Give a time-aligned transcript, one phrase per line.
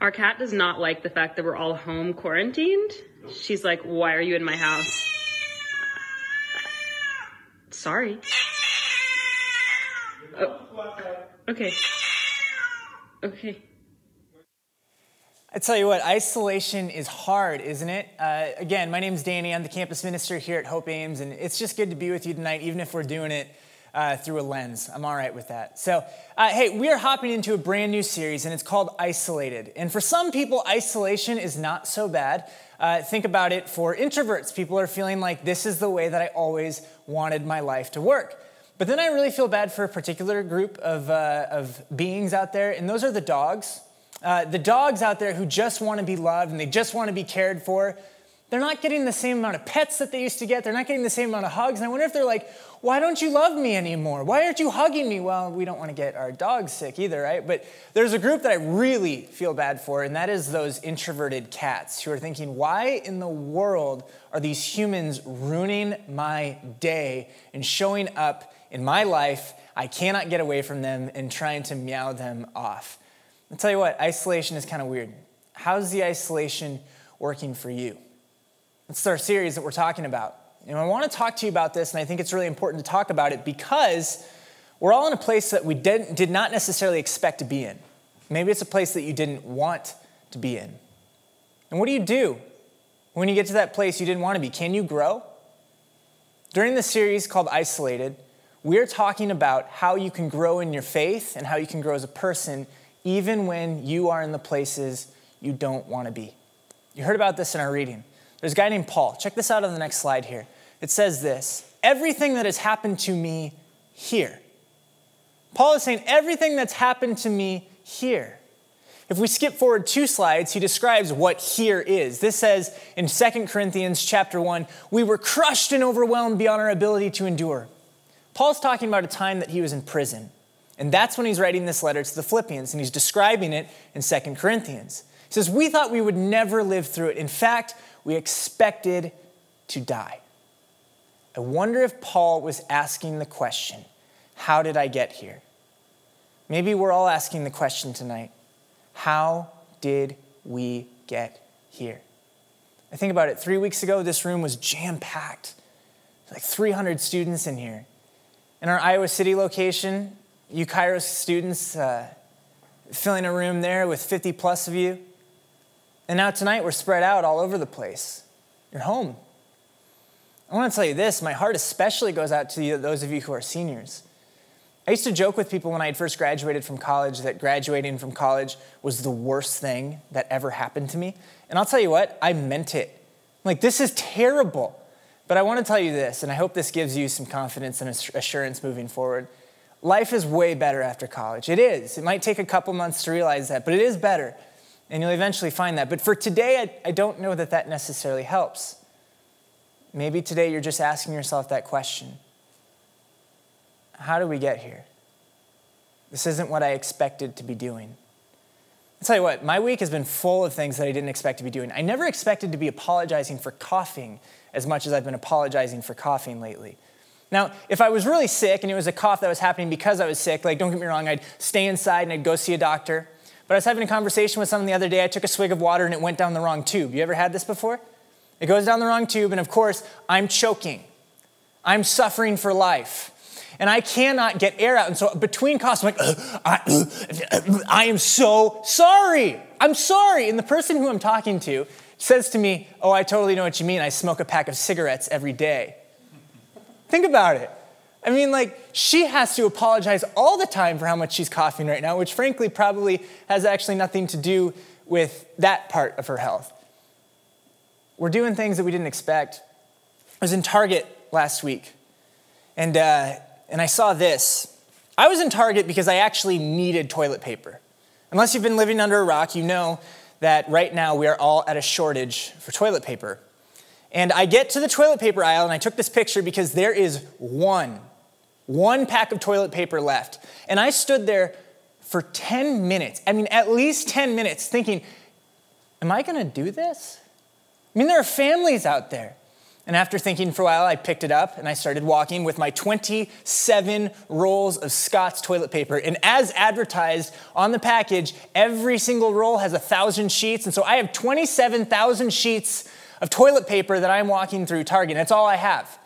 [0.00, 2.92] Our cat does not like the fact that we're all home quarantined.
[3.32, 5.04] She's like, why are you in my house?
[7.70, 8.18] Sorry.
[10.38, 10.60] Oh.
[11.48, 11.72] Okay.
[13.24, 13.62] Okay.
[15.52, 18.06] I tell you what, isolation is hard, isn't it?
[18.18, 19.52] Uh, again, my name is Danny.
[19.54, 22.26] I'm the campus minister here at Hope Ames, and it's just good to be with
[22.26, 23.48] you tonight, even if we're doing it
[23.94, 24.90] uh, through a lens.
[24.92, 25.78] I'm all right with that.
[25.78, 26.04] So,
[26.36, 29.72] uh, hey, we are hopping into a brand new series, and it's called Isolated.
[29.76, 32.50] And for some people, isolation is not so bad.
[32.78, 34.54] Uh, think about it for introverts.
[34.54, 38.00] People are feeling like this is the way that I always wanted my life to
[38.00, 38.40] work.
[38.78, 42.52] But then I really feel bad for a particular group of, uh, of beings out
[42.52, 43.80] there, and those are the dogs.
[44.22, 47.08] Uh, the dogs out there who just want to be loved and they just want
[47.08, 47.96] to be cared for.
[48.50, 50.64] They're not getting the same amount of pets that they used to get.
[50.64, 51.80] They're not getting the same amount of hugs.
[51.80, 54.24] And I wonder if they're like, why don't you love me anymore?
[54.24, 55.20] Why aren't you hugging me?
[55.20, 57.46] Well, we don't want to get our dogs sick either, right?
[57.46, 61.50] But there's a group that I really feel bad for, and that is those introverted
[61.50, 67.66] cats who are thinking, why in the world are these humans ruining my day and
[67.66, 69.52] showing up in my life?
[69.76, 72.98] I cannot get away from them and trying to meow them off.
[73.50, 75.12] I'll tell you what, isolation is kind of weird.
[75.52, 76.80] How's the isolation
[77.18, 77.98] working for you?
[78.88, 80.34] It's our series that we're talking about.
[80.66, 82.82] And I want to talk to you about this, and I think it's really important
[82.82, 84.26] to talk about it because
[84.80, 87.78] we're all in a place that we didn't, did not necessarily expect to be in.
[88.30, 89.94] Maybe it's a place that you didn't want
[90.30, 90.72] to be in.
[91.70, 92.38] And what do you do
[93.12, 94.48] when you get to that place you didn't want to be?
[94.48, 95.22] Can you grow?
[96.54, 98.16] During the series called Isolated,
[98.62, 101.94] we're talking about how you can grow in your faith and how you can grow
[101.94, 102.66] as a person
[103.04, 105.08] even when you are in the places
[105.42, 106.32] you don't want to be.
[106.94, 108.04] You heard about this in our reading.
[108.40, 109.16] There's a guy named Paul.
[109.18, 110.46] Check this out on the next slide here.
[110.80, 113.52] It says this Everything that has happened to me
[113.92, 114.38] here.
[115.54, 118.38] Paul is saying, Everything that's happened to me here.
[119.08, 122.20] If we skip forward two slides, he describes what here is.
[122.20, 127.10] This says in 2 Corinthians chapter 1, we were crushed and overwhelmed beyond our ability
[127.12, 127.68] to endure.
[128.34, 130.30] Paul's talking about a time that he was in prison.
[130.78, 134.02] And that's when he's writing this letter to the Philippians, and he's describing it in
[134.02, 135.04] 2 Corinthians.
[135.26, 137.16] He says, We thought we would never live through it.
[137.16, 137.74] In fact,
[138.04, 139.12] we expected
[139.68, 140.20] to die.
[141.36, 143.84] I wonder if Paul was asking the question,
[144.34, 145.40] How did I get here?
[146.48, 148.30] Maybe we're all asking the question tonight
[148.94, 149.48] How
[149.80, 152.00] did we get here?
[152.92, 153.38] I think about it.
[153.38, 155.54] Three weeks ago, this room was jam packed.
[156.30, 157.86] Like 300 students in here.
[158.60, 160.16] In our Iowa City location,
[160.50, 162.08] you Kairos students uh,
[162.92, 164.98] filling a room there with 50 plus of you.
[166.08, 168.24] And now tonight we're spread out all over the place.
[168.72, 169.16] You're home.
[170.50, 173.12] I want to tell you this my heart especially goes out to you, those of
[173.12, 174.02] you who are seniors.
[174.86, 177.98] I used to joke with people when I had first graduated from college that graduating
[177.98, 181.14] from college was the worst thing that ever happened to me.
[181.50, 183.04] And I'll tell you what, I meant it.
[183.44, 184.82] Like, this is terrible.
[185.26, 187.82] But I want to tell you this, and I hope this gives you some confidence
[187.82, 189.28] and assurance moving forward.
[189.82, 191.50] Life is way better after college.
[191.50, 191.98] It is.
[191.98, 194.34] It might take a couple months to realize that, but it is better.
[194.90, 195.90] And you'll eventually find that.
[195.90, 198.76] But for today, I, I don't know that that necessarily helps.
[199.92, 202.18] Maybe today you're just asking yourself that question
[203.92, 204.84] How do we get here?
[206.10, 207.96] This isn't what I expected to be doing.
[209.00, 211.38] I'll tell you what, my week has been full of things that I didn't expect
[211.38, 211.70] to be doing.
[211.70, 214.18] I never expected to be apologizing for coughing
[214.52, 216.76] as much as I've been apologizing for coughing lately.
[217.30, 220.00] Now, if I was really sick and it was a cough that was happening because
[220.00, 222.54] I was sick, like don't get me wrong, I'd stay inside and I'd go see
[222.54, 223.08] a doctor.
[223.48, 225.02] But I was having a conversation with someone the other day.
[225.02, 226.94] I took a swig of water and it went down the wrong tube.
[226.94, 227.80] You ever had this before?
[228.40, 230.84] It goes down the wrong tube, and of course, I'm choking.
[231.64, 233.10] I'm suffering for life.
[233.58, 234.86] And I cannot get air out.
[234.86, 239.40] And so between coughs, I'm like, I, I am so sorry.
[239.60, 240.28] I'm sorry.
[240.28, 241.66] And the person who I'm talking to
[241.96, 243.80] says to me, Oh, I totally know what you mean.
[243.80, 245.74] I smoke a pack of cigarettes every day.
[246.88, 247.50] Think about it.
[248.04, 251.66] I mean, like, she has to apologize all the time for how much she's coughing
[251.66, 254.54] right now, which frankly probably has actually nothing to do
[254.86, 256.52] with that part of her health.
[257.96, 259.40] We're doing things that we didn't expect.
[260.12, 261.72] I was in Target last week,
[262.56, 263.16] and, uh,
[263.48, 264.56] and I saw this.
[264.96, 267.60] I was in Target because I actually needed toilet paper.
[268.10, 269.80] Unless you've been living under a rock, you know
[270.20, 273.18] that right now we are all at a shortage for toilet paper.
[273.92, 276.72] And I get to the toilet paper aisle and I took this picture because there
[276.72, 277.80] is one,
[278.46, 280.18] one pack of toilet paper left.
[280.48, 281.34] And I stood there
[281.80, 284.82] for 10 minutes, I mean, at least 10 minutes, thinking,
[285.80, 286.98] am I gonna do this?
[287.74, 289.14] I mean, there are families out there.
[289.68, 292.38] And after thinking for a while, I picked it up and I started walking with
[292.38, 295.76] my 27 rolls of Scott's toilet paper.
[295.76, 300.46] And as advertised on the package, every single roll has a thousand sheets.
[300.46, 302.66] And so I have 27,000 sheets
[303.00, 304.96] of toilet paper that I'm walking through Target.
[304.96, 305.78] That's all I have.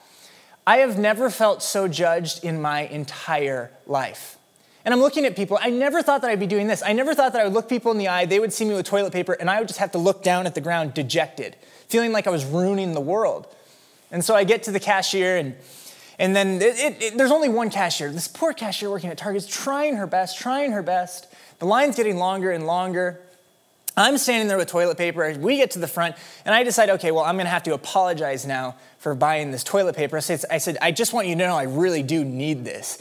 [0.66, 4.38] I have never felt so judged in my entire life.
[4.84, 5.58] And I'm looking at people.
[5.60, 6.82] I never thought that I'd be doing this.
[6.82, 8.74] I never thought that I would look people in the eye, they would see me
[8.74, 11.56] with toilet paper, and I would just have to look down at the ground dejected,
[11.88, 13.46] feeling like I was ruining the world.
[14.10, 15.54] And so I get to the cashier, and,
[16.18, 18.10] and then it, it, it, there's only one cashier.
[18.10, 21.32] This poor cashier working at Target is trying her best, trying her best.
[21.60, 23.20] The line's getting longer and longer.
[23.96, 25.34] I'm standing there with toilet paper.
[25.38, 27.74] We get to the front, and I decide, okay, well, I'm going to have to
[27.74, 30.16] apologize now for buying this toilet paper.
[30.16, 32.98] I said, I said, I just want you to know I really do need this.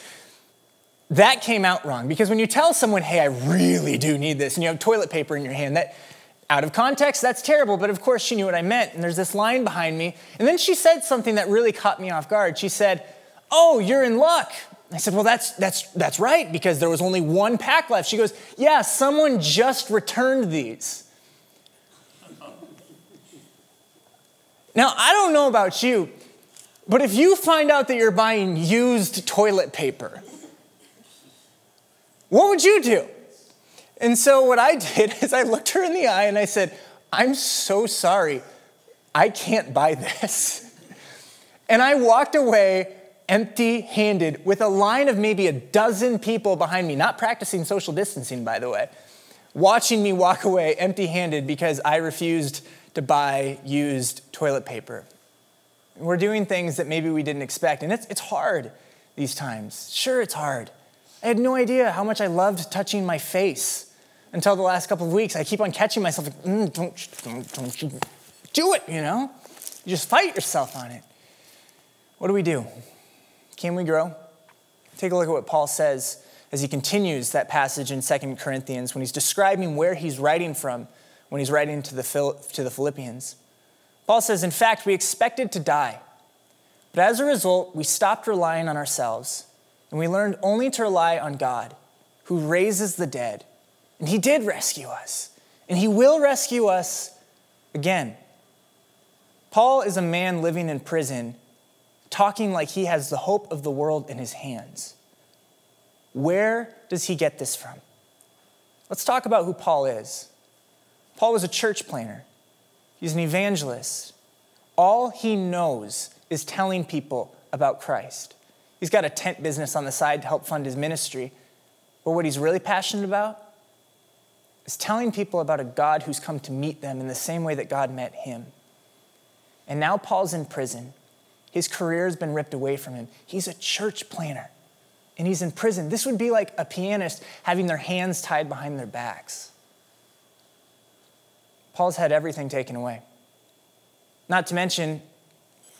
[1.12, 4.56] That came out wrong because when you tell someone, hey, I really do need this,
[4.56, 5.96] and you have toilet paper in your hand, that
[6.50, 8.94] out of context, that's terrible, but of course she knew what I meant.
[8.94, 10.18] And there's this line behind me.
[10.38, 12.58] And then she said something that really caught me off guard.
[12.58, 13.06] She said,
[13.50, 14.52] Oh, you're in luck.
[14.92, 18.10] I said, Well, that's, that's, that's right, because there was only one pack left.
[18.10, 21.08] She goes, Yeah, someone just returned these.
[24.74, 26.10] Now, I don't know about you,
[26.88, 30.24] but if you find out that you're buying used toilet paper,
[32.30, 33.06] what would you do?
[34.00, 36.78] And so what I did is I looked her in the eye and I said,
[37.14, 38.42] I'm so sorry.
[39.14, 40.74] I can't buy this.
[41.68, 42.96] And I walked away
[43.29, 47.94] empty handed with a line of maybe a dozen people behind me, not practicing social
[47.94, 48.89] distancing, by the way,
[49.53, 55.06] watching me walk away empty handed because I refused to buy used toilet paper.
[55.97, 58.71] We're doing things that maybe we didn't expect, and it's, it's hard
[59.15, 59.91] these times.
[59.94, 60.71] Sure, it's hard.
[61.23, 63.94] I had no idea how much I loved touching my face
[64.33, 65.35] until the last couple of weeks.
[65.35, 67.91] I keep on catching myself like, mm, don't, don't, don't you
[68.53, 69.29] do it, you know?
[69.85, 71.03] You just fight yourself on it.
[72.18, 72.65] What do we do?
[73.62, 74.16] Can we grow?
[74.98, 78.96] Take a look at what Paul says as he continues that passage in 2 Corinthians
[78.96, 80.88] when he's describing where he's writing from
[81.30, 82.02] when he's writing to the,
[82.54, 83.36] to the Philippians.
[84.08, 86.00] Paul says, In fact, we expected to die,
[86.92, 89.46] but as a result, we stopped relying on ourselves
[89.92, 91.75] and we learned only to rely on God,
[92.24, 93.46] who raises the dead
[94.00, 95.30] and He did rescue us,
[95.69, 97.12] and He will rescue us
[97.75, 98.18] again.
[99.52, 101.36] Paul is a man living in prison,
[102.12, 104.94] talking like he has the hope of the world in his hands.
[106.13, 107.75] Where does he get this from?
[108.90, 110.30] Let's talk about who Paul is.
[111.18, 112.24] Paul was a church planter,
[113.00, 114.13] he's an evangelist.
[114.78, 118.36] All he knows is telling people about Christ.
[118.80, 121.31] He's got a tent business on the side to help fund his ministry.
[122.04, 123.40] But what he's really passionate about
[124.66, 127.54] is telling people about a God who's come to meet them in the same way
[127.56, 128.48] that God met him.
[129.68, 130.94] And now Paul's in prison.
[131.51, 133.09] His career has been ripped away from him.
[133.25, 134.50] He's a church planner
[135.18, 135.89] and he's in prison.
[135.89, 139.51] This would be like a pianist having their hands tied behind their backs.
[141.74, 143.01] Paul's had everything taken away.
[144.30, 145.01] Not to mention,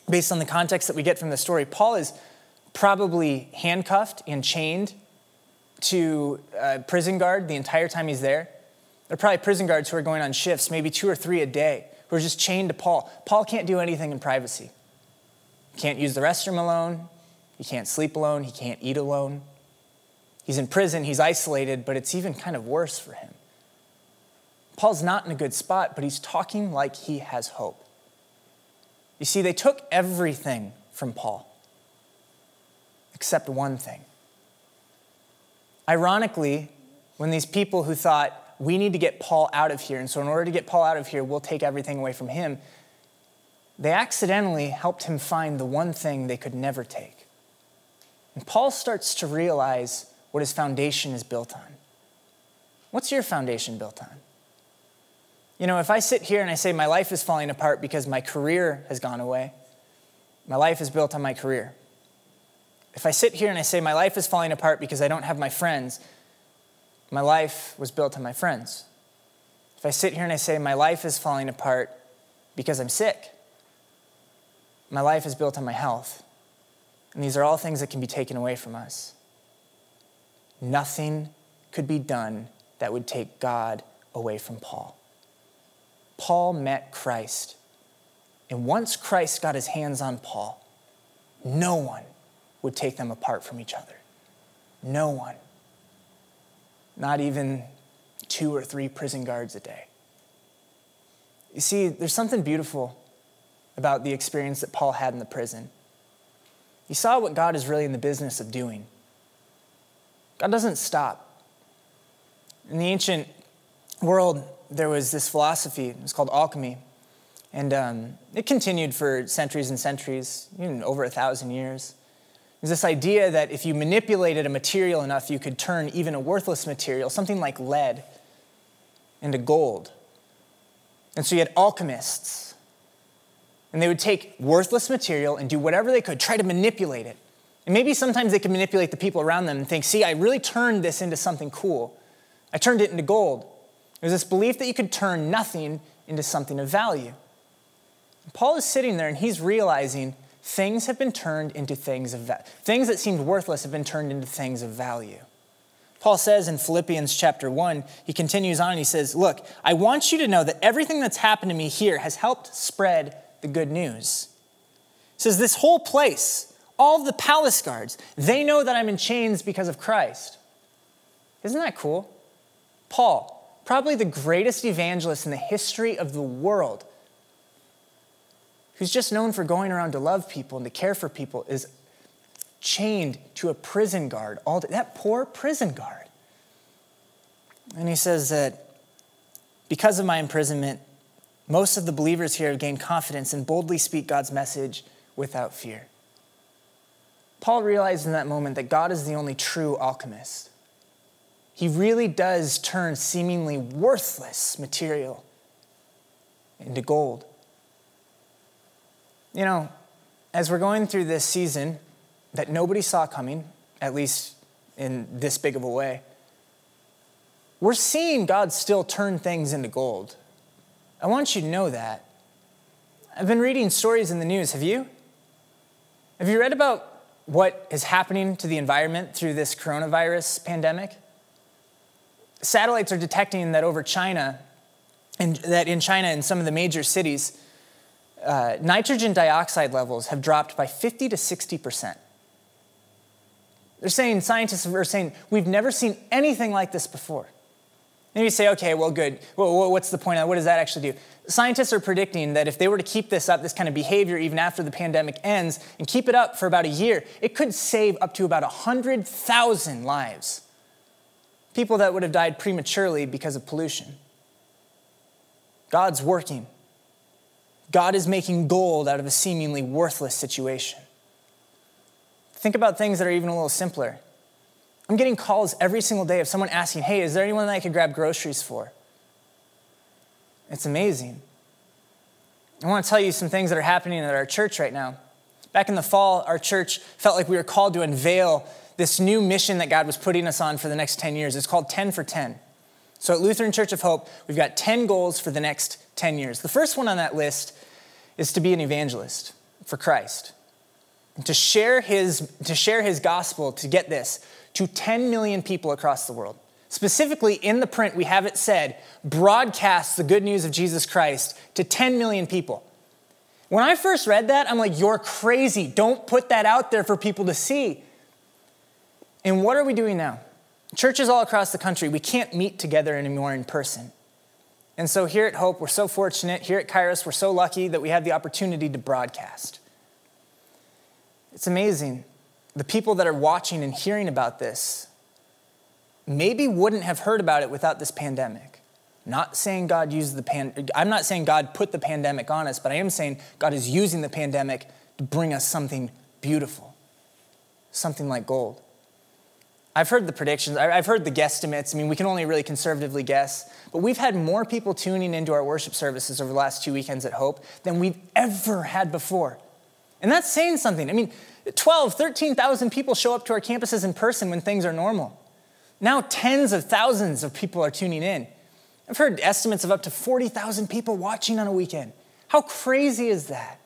[0.10, 2.14] based on the context that we get from the story, Paul is
[2.74, 4.94] probably handcuffed and chained
[5.82, 8.50] to a prison guard the entire time he's there.
[9.08, 11.46] There are probably prison guards who are going on shifts, maybe two or three a
[11.46, 13.12] day, who are just chained to Paul.
[13.26, 14.70] Paul can't do anything in privacy.
[15.76, 17.08] He can't use the restroom alone.
[17.58, 18.44] He can't sleep alone.
[18.44, 19.42] He can't eat alone.
[20.44, 21.04] He's in prison.
[21.04, 23.34] He's isolated, but it's even kind of worse for him.
[24.76, 27.86] Paul's not in a good spot, but he's talking like he has hope.
[29.20, 31.48] You see, they took everything from Paul
[33.14, 34.02] except one thing.
[35.88, 36.70] Ironically,
[37.18, 40.00] when these people who thought, we need to get Paul out of here.
[40.00, 42.30] And so, in order to get Paul out of here, we'll take everything away from
[42.30, 42.58] him.
[43.80, 47.26] They accidentally helped him find the one thing they could never take.
[48.36, 51.76] And Paul starts to realize what his foundation is built on.
[52.92, 54.10] What's your foundation built on?
[55.58, 58.08] You know, if I sit here and I say my life is falling apart because
[58.08, 59.54] my career has gone away,
[60.48, 61.74] my life is built on my career.
[62.94, 65.24] If I sit here and I say my life is falling apart because I don't
[65.24, 66.00] have my friends,
[67.12, 68.86] my life was built on my friends.
[69.78, 71.90] If I sit here and I say, my life is falling apart
[72.56, 73.32] because I'm sick,
[74.92, 76.22] my life is built on my health.
[77.14, 79.14] And these are all things that can be taken away from us.
[80.62, 81.30] Nothing
[81.72, 82.48] could be done
[82.80, 83.84] that would take God
[84.14, 84.98] away from Paul.
[86.18, 87.56] Paul met Christ.
[88.50, 90.64] And once Christ got his hands on Paul,
[91.44, 92.04] no one
[92.62, 93.96] would take them apart from each other.
[94.84, 95.36] No one
[97.02, 97.64] not even
[98.28, 99.86] two or three prison guards a day.
[101.54, 102.98] You see, there's something beautiful
[103.78, 105.70] about the experience that Paul had in the prison.
[106.88, 108.86] He saw what God is really in the business of doing.
[110.38, 111.44] God doesn't stop.
[112.70, 113.28] In the ancient
[114.02, 116.78] world, there was this philosophy, it was called alchemy.
[117.54, 121.96] And um, it continued for centuries and centuries, even over a thousand years.
[122.62, 126.20] There's this idea that if you manipulated a material enough, you could turn even a
[126.20, 128.04] worthless material, something like lead,
[129.22, 129.92] into gold.
[131.16, 132.51] And so you had alchemists.
[133.74, 137.18] And they would take worthless material and do whatever they could, try to manipulate it.
[137.66, 140.40] And maybe sometimes they could manipulate the people around them and think, see, I really
[140.40, 141.98] turned this into something cool.
[142.52, 143.46] I turned it into gold.
[144.02, 147.14] There's this belief that you could turn nothing into something of value.
[148.34, 152.44] Paul is sitting there and he's realizing things have been turned into things of value.
[152.64, 155.20] Things that seemed worthless have been turned into things of value.
[156.00, 160.12] Paul says in Philippians chapter 1, he continues on, and he says, Look, I want
[160.12, 163.70] you to know that everything that's happened to me here has helped spread the good
[163.70, 164.28] news.
[165.18, 169.42] He says, This whole place, all the palace guards, they know that I'm in chains
[169.42, 170.38] because of Christ.
[171.44, 172.10] Isn't that cool?
[172.90, 176.84] Paul, probably the greatest evangelist in the history of the world,
[178.76, 181.68] who's just known for going around to love people and to care for people, is
[182.60, 184.68] chained to a prison guard all day.
[184.70, 186.06] That poor prison guard.
[187.76, 188.68] And he says that
[189.70, 190.80] because of my imprisonment,
[191.52, 194.86] most of the believers here have gained confidence and boldly speak God's message
[195.18, 195.88] without fear.
[197.42, 200.50] Paul realized in that moment that God is the only true alchemist.
[201.54, 205.26] He really does turn seemingly worthless material
[206.60, 207.26] into gold.
[209.34, 209.70] You know,
[210.34, 211.80] as we're going through this season
[212.34, 213.44] that nobody saw coming,
[213.82, 214.36] at least
[214.78, 216.02] in this big of a way,
[217.60, 220.16] we're seeing God still turn things into gold.
[221.02, 222.06] I want you to know that.
[223.18, 224.52] I've been reading stories in the news.
[224.52, 224.86] Have you?
[226.20, 230.92] Have you read about what is happening to the environment through this coronavirus pandemic?
[232.44, 234.40] Satellites are detecting that over China,
[235.18, 237.36] and that in China, in some of the major cities,
[238.24, 241.98] uh, nitrogen dioxide levels have dropped by 50 to 60 percent.
[243.80, 247.26] They're saying, scientists are saying, we've never seen anything like this before.
[248.14, 249.20] And you say, okay, well, good.
[249.38, 250.28] Well, what's the point of that?
[250.28, 250.98] What does that actually do?
[251.28, 254.18] Scientists are predicting that if they were to keep this up, this kind of behavior,
[254.18, 257.54] even after the pandemic ends, and keep it up for about a year, it could
[257.54, 260.42] save up to about 100,000 lives.
[261.54, 263.96] People that would have died prematurely because of pollution.
[265.70, 266.48] God's working.
[267.72, 270.80] God is making gold out of a seemingly worthless situation.
[272.34, 274.00] Think about things that are even a little simpler.
[274.92, 277.62] I'm getting calls every single day of someone asking, hey, is there anyone that I
[277.62, 278.74] could grab groceries for?
[280.50, 281.22] It's amazing.
[282.62, 284.98] I want to tell you some things that are happening at our church right now.
[285.54, 288.46] Back in the fall, our church felt like we were called to unveil
[288.76, 291.38] this new mission that God was putting us on for the next 10 years.
[291.38, 292.38] It's called 10 for 10.
[293.00, 296.42] So at Lutheran Church of Hope, we've got 10 goals for the next 10 years.
[296.42, 297.58] The first one on that list
[298.18, 299.32] is to be an evangelist
[299.64, 300.34] for Christ
[301.26, 306.08] to share his, to share his gospel, to get this, to 10 million people across
[306.08, 306.38] the world.
[306.70, 311.38] Specifically, in the print, we have it said, broadcast the good news of Jesus Christ
[311.56, 312.66] to 10 million people.
[313.50, 315.68] When I first read that, I'm like, you're crazy.
[315.68, 317.84] Don't put that out there for people to see.
[319.26, 320.22] And what are we doing now?
[320.76, 323.92] Churches all across the country, we can't meet together anymore in person.
[324.78, 326.44] And so here at Hope, we're so fortunate.
[326.44, 329.60] Here at Kairos, we're so lucky that we have the opportunity to broadcast.
[331.34, 332.06] It's amazing.
[332.56, 334.88] The people that are watching and hearing about this
[336.06, 338.60] maybe wouldn't have heard about it without this pandemic.
[339.06, 342.60] Not saying God used the pan I'm not saying God put the pandemic on us,
[342.60, 344.68] but I am saying God is using the pandemic
[344.98, 345.90] to bring us something
[346.22, 346.76] beautiful.
[347.72, 348.62] Something like gold.
[349.74, 351.74] I've heard the predictions, I've heard the guesstimates.
[351.74, 355.32] I mean, we can only really conservatively guess, but we've had more people tuning into
[355.32, 359.40] our worship services over the last two weekends at Hope than we've ever had before.
[360.02, 360.90] And that's saying something.
[360.90, 361.12] I mean,
[361.56, 365.20] 12, 13,000 people show up to our campuses in person when things are normal.
[365.80, 368.28] Now, tens of thousands of people are tuning in.
[368.90, 371.94] I've heard estimates of up to 40,000 people watching on a weekend.
[372.28, 373.60] How crazy is that?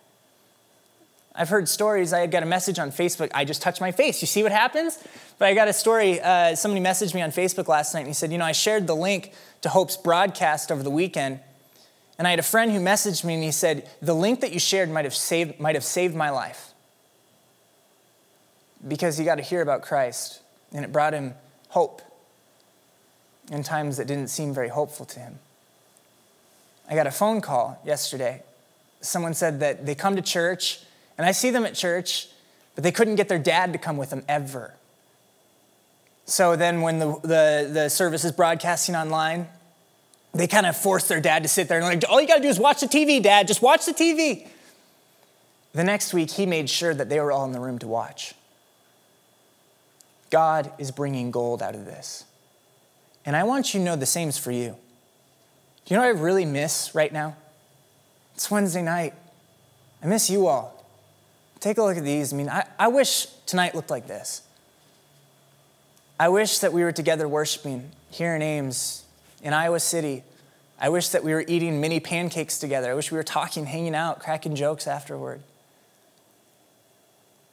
[1.38, 2.14] I've heard stories.
[2.14, 3.30] I had got a message on Facebook.
[3.34, 4.22] I just touched my face.
[4.22, 4.98] You see what happens?
[5.38, 6.22] But I got a story.
[6.22, 8.88] Uh, somebody messaged me on Facebook last night and he said, You know, I shared
[8.88, 11.42] the link to Hope's broadcast over the weekend.
[12.18, 14.60] And I had a friend who messaged me and he said, The link that you
[14.60, 16.72] shared might have saved, might have saved my life.
[18.88, 20.42] Because he got to hear about Christ
[20.72, 21.34] and it brought him
[21.70, 22.02] hope
[23.52, 25.40] in times that didn't seem very hopeful to him.
[26.90, 28.44] I got a phone call yesterday.
[29.02, 30.82] someone said that they come to church,
[31.18, 32.28] and I see them at church,
[32.74, 34.74] but they couldn't get their dad to come with them ever.
[36.26, 39.48] So then, when the, the, the service is broadcasting online,
[40.36, 42.42] they kind of force their dad to sit there and like, all you got to
[42.42, 44.48] do is watch the TV, dad, just watch the TV.
[45.74, 48.34] The next week, he made sure that they were all in the room to watch.
[50.30, 52.26] God is bringing gold out of this.
[53.26, 54.76] And I want you to know the same is for you.
[55.86, 57.36] Do you know what I really miss right now?
[58.34, 59.14] It's Wednesday night.
[60.04, 60.86] I miss you all.
[61.60, 62.34] Take a look at these.
[62.34, 64.42] I mean, I, I wish tonight looked like this.
[66.20, 69.04] I wish that we were together worshiping here in Ames,
[69.42, 70.24] in Iowa City.
[70.80, 72.92] I wish that we were eating mini pancakes together.
[72.92, 75.42] I wish we were talking, hanging out, cracking jokes afterward.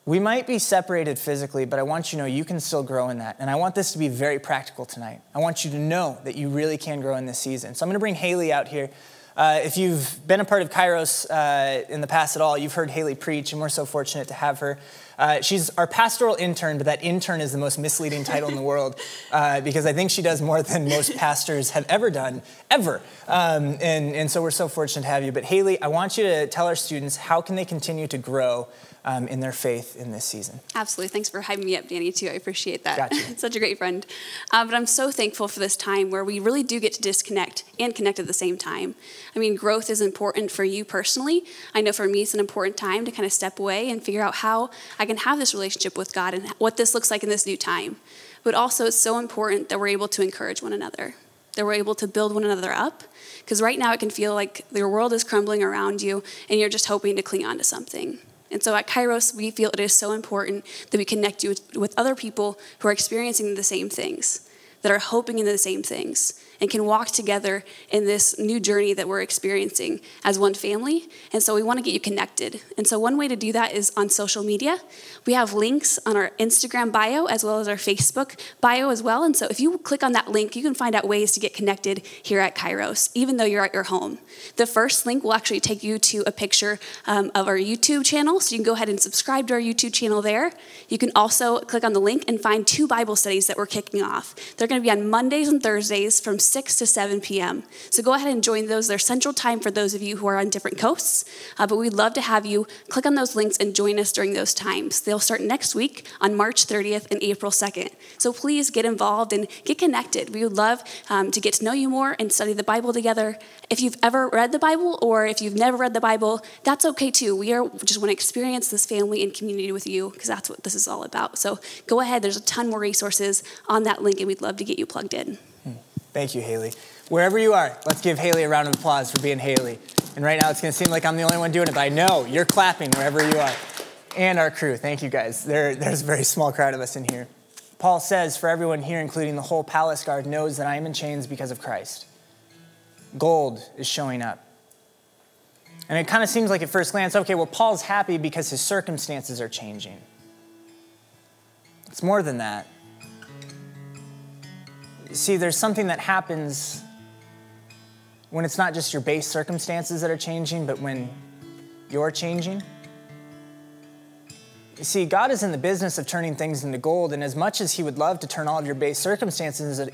[0.04, 3.08] We might be separated physically, but I want you to know you can still grow
[3.08, 3.36] in that.
[3.38, 5.20] And I want this to be very practical tonight.
[5.32, 7.76] I want you to know that you really can grow in this season.
[7.76, 8.90] So I'm going to bring Haley out here.
[9.36, 12.74] Uh, if you've been a part of Kairos uh, in the past at all, you've
[12.74, 14.78] heard Haley preach, and we're so fortunate to have her.
[15.18, 18.62] Uh, she's our pastoral intern, but that intern is the most misleading title in the
[18.62, 19.00] world
[19.32, 23.00] uh, because I think she does more than most pastors have ever done, ever.
[23.26, 25.32] Um, and, and so we're so fortunate to have you.
[25.32, 28.68] But Haley, I want you to tell our students how can they continue to grow
[29.04, 30.60] um, in their faith in this season.
[30.74, 31.08] Absolutely.
[31.08, 32.28] Thanks for hyping me up, Danny, too.
[32.28, 32.96] I appreciate that.
[32.96, 33.16] Gotcha.
[33.38, 34.06] Such a great friend.
[34.52, 37.64] Uh, but I'm so thankful for this time where we really do get to disconnect
[37.78, 38.94] and connect at the same time.
[39.34, 41.44] I mean, growth is important for you personally.
[41.74, 44.22] I know for me, it's an important time to kind of step away and figure
[44.22, 47.28] out how I can have this relationship with God and what this looks like in
[47.28, 47.96] this new time.
[48.44, 51.14] But also, it's so important that we're able to encourage one another,
[51.54, 53.02] that we're able to build one another up.
[53.38, 56.68] Because right now, it can feel like your world is crumbling around you and you're
[56.68, 58.18] just hoping to cling on to something.
[58.52, 61.76] And so at Kairos, we feel it is so important that we connect you with,
[61.76, 64.48] with other people who are experiencing the same things,
[64.82, 68.94] that are hoping in the same things and can walk together in this new journey
[68.94, 71.08] that we're experiencing as one family.
[71.32, 72.62] And so we want to get you connected.
[72.78, 74.78] And so one way to do that is on social media.
[75.26, 79.24] We have links on our Instagram bio as well as our Facebook bio as well.
[79.24, 81.52] And so if you click on that link, you can find out ways to get
[81.52, 84.18] connected here at Kairos, even though you're at your home.
[84.54, 88.38] The first link will actually take you to a picture um, of our YouTube channel.
[88.38, 90.52] So you can go ahead and subscribe to our YouTube channel there.
[90.88, 94.00] You can also click on the link and find two Bible studies that we're kicking
[94.00, 94.36] off.
[94.56, 97.62] They're going to be on Mondays and Thursdays from 6 to 7 p.m.
[97.88, 98.86] So go ahead and join those.
[98.86, 101.24] They're central time for those of you who are on different coasts,
[101.58, 104.34] uh, but we'd love to have you click on those links and join us during
[104.34, 105.00] those times.
[105.00, 107.88] They'll start next week on March 30th and April 2nd.
[108.18, 110.34] So please get involved and get connected.
[110.34, 113.38] We would love um, to get to know you more and study the Bible together.
[113.70, 117.10] If you've ever read the Bible or if you've never read the Bible, that's okay
[117.10, 117.34] too.
[117.34, 120.64] We are just want to experience this family and community with you because that's what
[120.64, 121.38] this is all about.
[121.38, 122.20] So go ahead.
[122.20, 125.14] There's a ton more resources on that link, and we'd love to get you plugged
[125.14, 125.38] in.
[126.12, 126.72] Thank you, Haley.
[127.08, 129.78] Wherever you are, let's give Haley a round of applause for being Haley.
[130.14, 131.80] And right now, it's going to seem like I'm the only one doing it, but
[131.80, 133.52] I know you're clapping wherever you are.
[134.16, 135.44] And our crew, thank you guys.
[135.44, 137.28] There, there's a very small crowd of us in here.
[137.78, 140.92] Paul says, For everyone here, including the whole palace guard, knows that I am in
[140.92, 142.06] chains because of Christ.
[143.16, 144.44] Gold is showing up.
[145.88, 148.60] And it kind of seems like at first glance, okay, well, Paul's happy because his
[148.60, 149.98] circumstances are changing.
[151.86, 152.66] It's more than that.
[155.12, 156.82] See, there's something that happens
[158.30, 161.10] when it's not just your base circumstances that are changing, but when
[161.90, 162.62] you're changing.
[164.78, 167.60] You see, God is in the business of turning things into gold, and as much
[167.60, 169.86] as He would love to turn all of your base circumstances,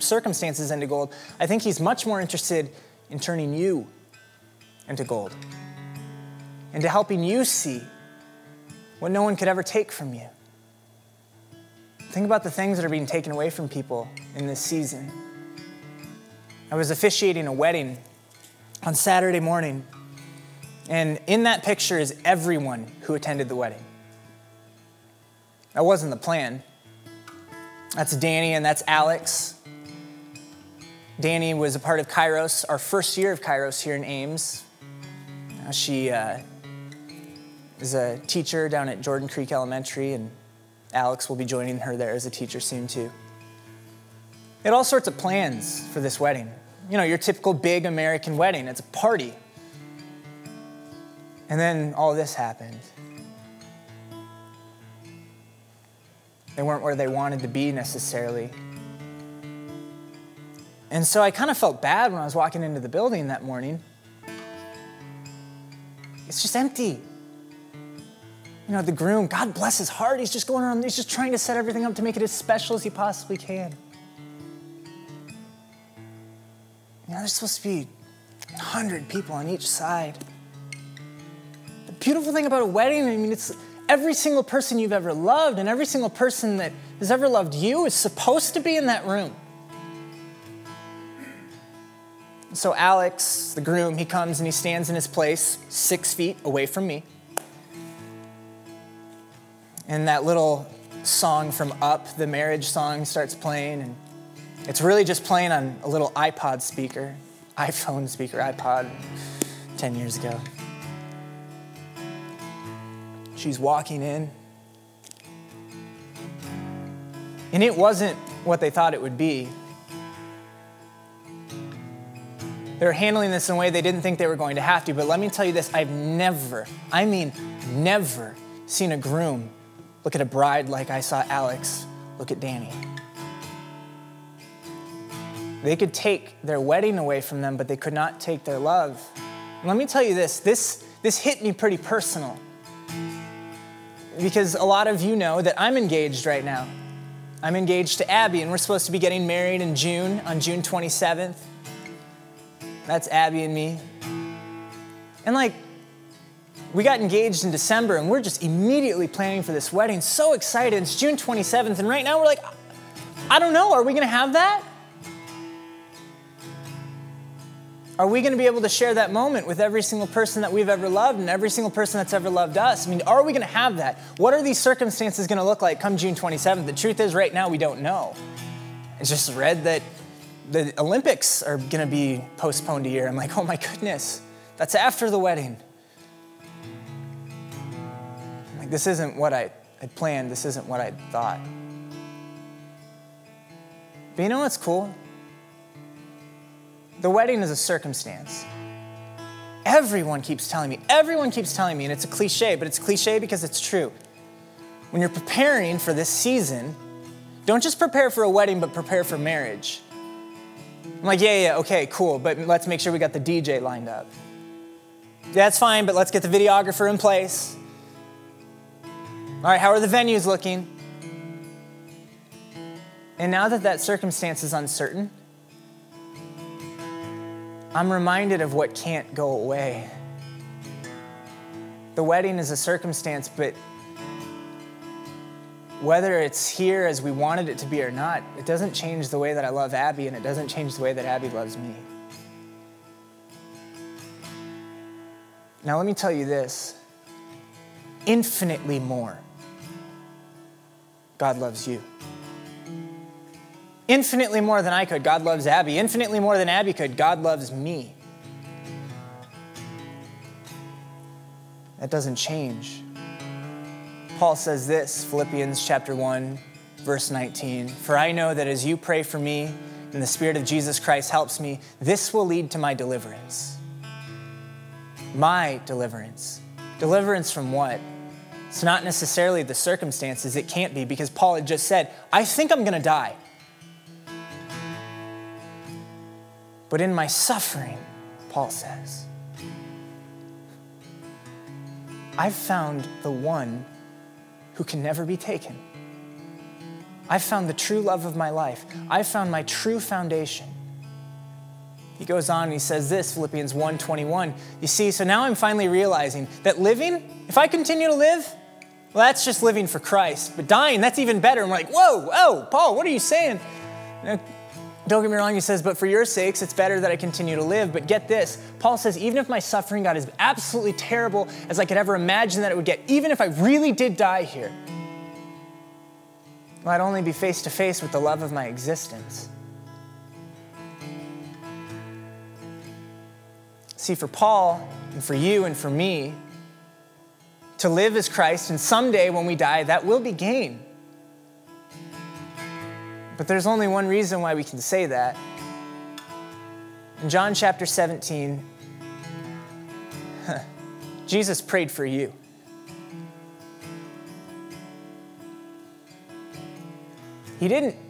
[0.00, 2.70] circumstances into gold, I think He's much more interested
[3.08, 3.86] in turning you
[4.88, 5.34] into gold,
[6.74, 7.82] into helping you see
[8.98, 10.28] what no one could ever take from you.
[12.16, 15.12] Think about the things that are being taken away from people in this season.
[16.72, 17.98] I was officiating a wedding
[18.84, 19.84] on Saturday morning,
[20.88, 23.84] and in that picture is everyone who attended the wedding.
[25.74, 26.62] That wasn't the plan.
[27.94, 29.60] That's Danny and that's Alex.
[31.20, 34.64] Danny was a part of Kairos, our first year of Kairos here in Ames.
[35.62, 36.38] Now she uh,
[37.78, 40.30] is a teacher down at Jordan Creek Elementary, and
[40.96, 43.12] Alex will be joining her there as a teacher soon, too.
[44.64, 46.50] It all sorts of plans for this wedding.
[46.90, 49.34] You know, your typical big American wedding, it's a party.
[51.48, 52.80] And then all this happened.
[56.56, 58.50] They weren't where they wanted to be necessarily.
[60.90, 63.44] And so I kind of felt bad when I was walking into the building that
[63.44, 63.82] morning.
[66.26, 67.00] It's just empty
[68.68, 71.32] you know, the groom, God bless his heart, he's just going around, he's just trying
[71.32, 73.72] to set everything up to make it as special as he possibly can.
[77.06, 77.88] You know, there's supposed to be
[78.50, 80.18] 100 people on each side.
[81.86, 83.52] The beautiful thing about a wedding, I mean, it's
[83.88, 87.86] every single person you've ever loved and every single person that has ever loved you
[87.86, 89.32] is supposed to be in that room.
[92.52, 96.66] So, Alex, the groom, he comes and he stands in his place six feet away
[96.66, 97.04] from me.
[99.88, 100.66] And that little
[101.04, 103.82] song from Up, the marriage song, starts playing.
[103.82, 103.96] And
[104.68, 107.14] it's really just playing on a little iPod speaker,
[107.56, 108.90] iPhone speaker, iPod
[109.78, 110.40] 10 years ago.
[113.36, 114.30] She's walking in.
[117.52, 119.48] And it wasn't what they thought it would be.
[122.78, 124.84] They were handling this in a way they didn't think they were going to have
[124.86, 124.94] to.
[124.94, 127.32] But let me tell you this I've never, I mean,
[127.72, 128.34] never
[128.66, 129.50] seen a groom
[130.06, 131.84] look at a bride like I saw Alex
[132.20, 132.70] look at Danny.
[135.64, 139.04] They could take their wedding away from them, but they could not take their love.
[139.16, 142.38] And let me tell you this this, this hit me pretty personal.
[144.16, 146.68] Because a lot of you know that I'm engaged right now.
[147.42, 150.62] I'm engaged to Abby, and we're supposed to be getting married in June, on June
[150.62, 151.36] 27th.
[152.86, 153.80] That's Abby and me.
[155.26, 155.52] And like,
[156.72, 160.00] we got engaged in December and we're just immediately planning for this wedding.
[160.00, 160.82] So excited.
[160.82, 162.40] It's June 27th, and right now we're like,
[163.30, 164.62] I don't know, are we gonna have that?
[167.98, 170.68] Are we gonna be able to share that moment with every single person that we've
[170.68, 172.86] ever loved and every single person that's ever loved us?
[172.86, 173.98] I mean, are we gonna have that?
[174.18, 176.66] What are these circumstances gonna look like come June 27th?
[176.66, 178.14] The truth is, right now, we don't know.
[179.00, 179.82] It's just read that
[180.50, 183.08] the Olympics are going to be postponed a year.
[183.08, 184.20] I'm like, oh my goodness,
[184.56, 185.56] that's after the wedding.
[188.66, 191.38] Like, this isn't what I had planned, this isn't what I thought.
[194.16, 194.92] But you know what's cool?
[197.00, 198.44] The wedding is a circumstance.
[199.64, 203.20] Everyone keeps telling me, everyone keeps telling me, and it's a cliche, but it's cliche
[203.20, 203.92] because it's true.
[204.90, 206.74] When you're preparing for this season,
[207.44, 209.80] don't just prepare for a wedding, but prepare for marriage.
[210.84, 213.88] I'm like, yeah, yeah, okay, cool, but let's make sure we got the DJ lined
[213.88, 214.10] up.
[215.32, 217.56] That's fine, but let's get the videographer in place.
[219.46, 220.66] All right, how are the venues looking?
[223.16, 225.08] And now that that circumstance is uncertain,
[227.72, 229.88] I'm reminded of what can't go away.
[231.94, 233.54] The wedding is a circumstance, but
[235.80, 239.18] whether it's here as we wanted it to be or not, it doesn't change the
[239.20, 241.72] way that I love Abby and it doesn't change the way that Abby loves me.
[245.62, 246.74] Now, let me tell you this
[248.06, 249.20] infinitely more,
[251.18, 251.82] God loves you.
[253.88, 255.78] Infinitely more than I could, God loves Abby.
[255.78, 257.94] Infinitely more than Abby could, God loves me.
[261.78, 262.82] That doesn't change.
[264.18, 266.38] Paul says this, Philippians chapter 1,
[266.78, 269.50] verse 19 For I know that as you pray for me
[269.92, 273.56] and the Spirit of Jesus Christ helps me, this will lead to my deliverance.
[275.14, 276.40] My deliverance.
[276.78, 277.78] Deliverance from what?
[278.48, 282.52] It's not necessarily the circumstances, it can't be, because Paul had just said, I think
[282.52, 283.14] I'm gonna die.
[286.68, 287.78] But in my suffering,
[288.30, 289.04] Paul says,
[292.18, 293.64] I've found the one
[294.54, 295.58] who can never be taken.
[297.08, 298.64] I've found the true love of my life.
[298.90, 300.48] I've found my true foundation.
[301.98, 304.34] He goes on and he says this, Philippians 1:21.
[304.60, 308.26] You see, so now I'm finally realizing that living, if I continue to live,
[308.92, 310.36] well, that's just living for Christ.
[310.36, 311.42] But dying, that's even better.
[311.42, 313.40] I'm like, whoa, whoa, Paul, what are you saying?
[314.88, 317.34] Don't get me wrong, he says, but for your sakes, it's better that I continue
[317.34, 317.72] to live.
[317.72, 321.64] But get this Paul says, even if my suffering got as absolutely terrible as I
[321.64, 324.52] could ever imagine that it would get, even if I really did die here,
[326.62, 329.28] well, I'd only be face to face with the love of my existence.
[333.76, 336.14] See, for Paul, and for you, and for me,
[337.58, 340.60] to live as Christ, and someday when we die, that will be gain.
[343.16, 345.16] But there's only one reason why we can say that.
[347.02, 348.44] In John chapter 17,
[351.06, 352.12] Jesus prayed for you.
[357.38, 357.85] He didn't.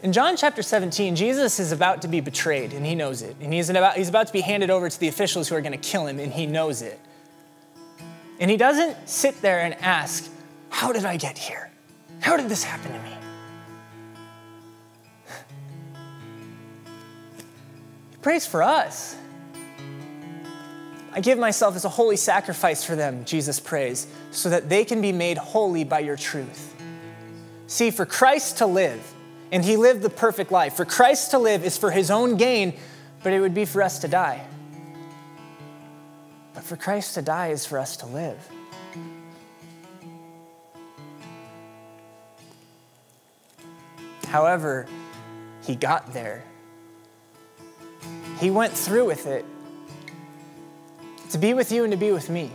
[0.00, 3.34] In John chapter 17, Jesus is about to be betrayed, and he knows it.
[3.40, 5.72] And he's about, he's about to be handed over to the officials who are going
[5.72, 7.00] to kill him, and he knows it.
[8.38, 10.30] And he doesn't sit there and ask,
[10.70, 11.72] How did I get here?
[12.20, 13.10] How did this happen to me?
[18.10, 19.16] He prays for us.
[21.10, 25.00] I give myself as a holy sacrifice for them, Jesus prays, so that they can
[25.00, 26.76] be made holy by your truth.
[27.66, 29.02] See, for Christ to live,
[29.50, 32.78] and he lived the perfect life, for Christ to live is for his own gain,
[33.22, 34.46] but it would be for us to die.
[36.54, 38.48] But for Christ to die is for us to live.
[44.26, 44.86] However,
[45.62, 46.44] he got there.
[48.40, 49.44] He went through with it
[51.30, 52.50] to be with you and to be with me.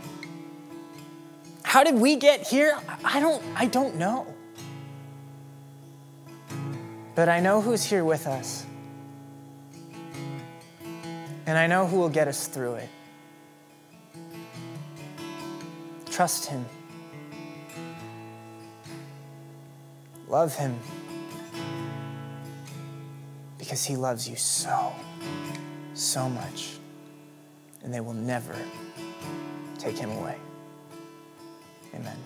[1.62, 2.78] How did we get here?
[3.04, 4.33] I don't I don't know.
[7.14, 8.66] But I know who's here with us.
[11.46, 12.88] And I know who will get us through it.
[16.10, 16.64] Trust him.
[20.28, 20.78] Love him.
[23.58, 24.92] Because he loves you so,
[25.94, 26.78] so much
[27.84, 28.56] and they will never
[29.78, 30.36] take him away.
[31.94, 32.16] Amen.